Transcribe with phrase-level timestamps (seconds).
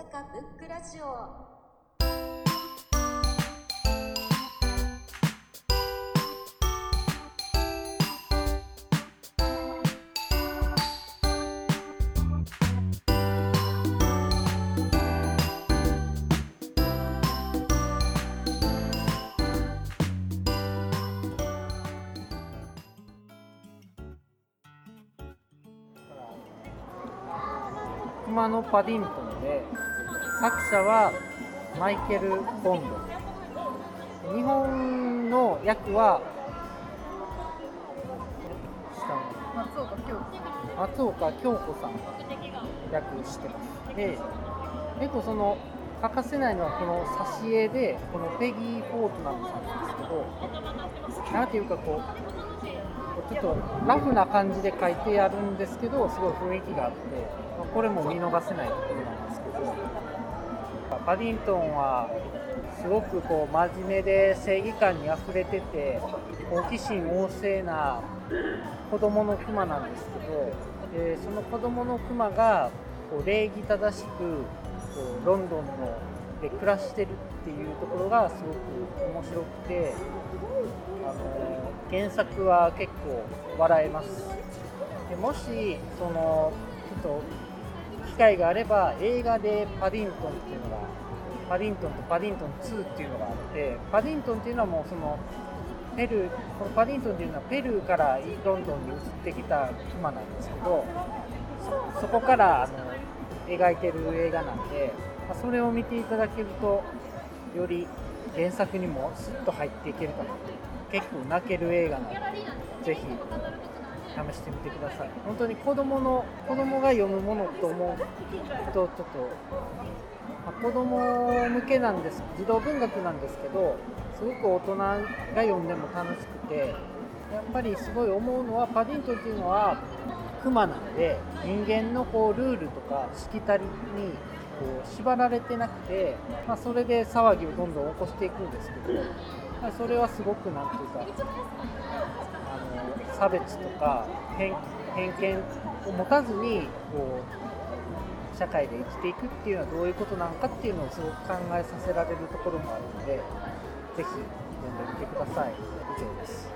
[0.00, 1.50] 阪ブックラジオ。
[28.24, 29.89] 熊のパディントンで
[30.40, 31.12] 作者は
[31.78, 32.30] マイケル・
[32.64, 32.80] ボン
[34.24, 34.32] ド。
[34.34, 36.22] 日本の訳は
[39.54, 40.24] 松岡京子
[40.80, 41.98] 松岡京子さんが
[42.90, 43.94] 訳してます。
[43.94, 44.18] で
[44.98, 45.58] 結構その
[46.00, 50.24] 欠かせないのはこの挿絵でこのペギー・フォートナムさんなんですけど
[51.34, 56.96] なんていうかこうちょっとラフな感じで描いてやるんですけどすごい雰囲気があって、
[57.74, 59.76] これも見逃せないところなんですけど
[61.06, 62.10] パディントンは
[62.80, 66.00] すごくこう真面目で正義感にあふれてて
[66.50, 68.00] 好奇心旺盛な
[68.90, 70.52] 子供のクマなんですけど、
[70.96, 72.70] えーその子供のクマが
[73.10, 74.44] こう礼儀正しくこ
[75.22, 75.96] うロンドンの
[76.40, 77.08] で暮らしてる
[77.42, 79.92] っていうところがすごく面白くて
[81.04, 83.24] あの原作は結構
[83.58, 84.28] 笑えます。
[85.10, 86.52] でもしその
[86.88, 87.22] ちょっと
[88.20, 90.76] 会があれば映画でパディントンっていうのが
[91.48, 95.18] パディントンとパディントン2っていうのがあってパディントンっていうのはもうその
[95.96, 100.84] ペルーこのパディントンっていうのはペルーからロンドンに移ってきたクマなんですけど
[102.00, 102.74] そこからあの
[103.48, 104.92] 描いてる映画なんで、
[105.28, 106.84] まそれを見ていただけると
[107.56, 107.88] より
[108.36, 110.30] 原作にもスッと入っていけるかな
[110.92, 112.16] 結構泣ける映画なので
[112.84, 113.69] ぜひ。
[114.10, 115.10] 試してみてください。
[115.24, 119.02] 本当に子供の子供が読むものと思うとちょっと、
[120.44, 123.76] まあ子供向けなんです児童文学なんですけど
[124.18, 124.96] すごく大人が
[125.34, 126.74] 読んでも楽しくて
[127.32, 129.78] やっぱりすごい思うのはパディントンっていうのは
[130.42, 133.68] クマなので人間のこうルールとかしきたりに
[134.58, 139.00] こう縛られてなくて、まあ、それで騒ぎをどんどん起こしていくんですけど、
[139.76, 141.06] それはすごくなんていうか
[142.48, 142.56] あ
[143.08, 144.06] の差別とか
[144.38, 144.54] 偏
[145.20, 145.38] 見
[145.86, 147.20] を持たずにこ
[148.34, 153.20] う社会で生きていくっていうのはどういうことなのかっていうのをすごく考えさせられるところもあるので
[153.96, 154.08] 是非
[154.60, 155.52] 読んでみてください。
[155.52, 156.48] 以上です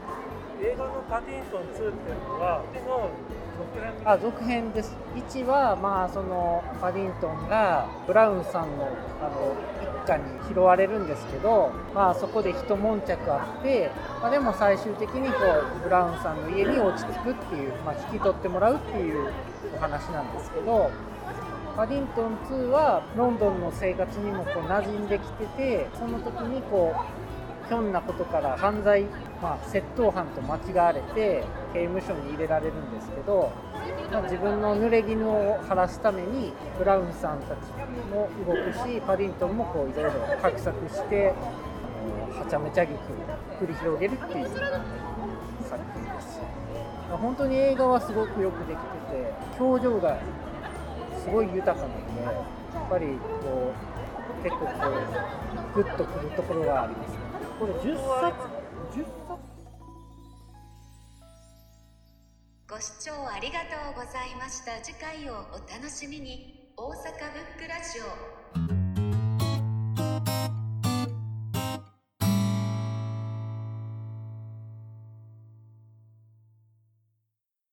[0.63, 3.11] 映画のパディントン2っていうのは、の
[3.59, 4.97] 続編あ続編です。
[5.15, 8.85] 1はまあそのパディントンがブラウンさんの
[9.21, 13.91] あの一家に拾われるんですけど、まあ、そこで一悶着あって、
[14.21, 15.35] まあ、でも最終的にこ
[15.81, 19.33] うブラウンさんの家に落ち着くっていう、まあ、引き取ってもらうっていう
[19.75, 20.91] お話なんですけど
[21.75, 27.24] パディントン2はロンドンの生活にもこう馴染んできててその時にこう
[27.69, 29.05] ひょんなことから犯罪、
[29.43, 33.53] まあ、窃盗犯と間違われて刑務所に入れられるんですけど、
[34.13, 37.59] まあ、自分の濡れ衣を晴らすためにブラウンさんたち
[38.11, 42.99] も動くしパディントンもこういろいろ画策してあのはちゃめちゃ劇を
[43.59, 46.41] 繰り広げるっていう作品です。
[47.11, 50.19] 本当に映画はすごくよくできてて表情が
[51.23, 53.07] すごい豊かなのでやっぱり
[53.43, 53.73] こ
[54.41, 54.73] う結構こ
[55.73, 57.24] うグッとくるところがありますね。
[57.59, 58.37] これ10冊。
[58.99, 59.41] 10冊。
[62.69, 64.81] ご視聴ありがとうございました。
[64.83, 66.73] 次回をお楽しみに。
[66.77, 68.34] 大阪ブックラジオ。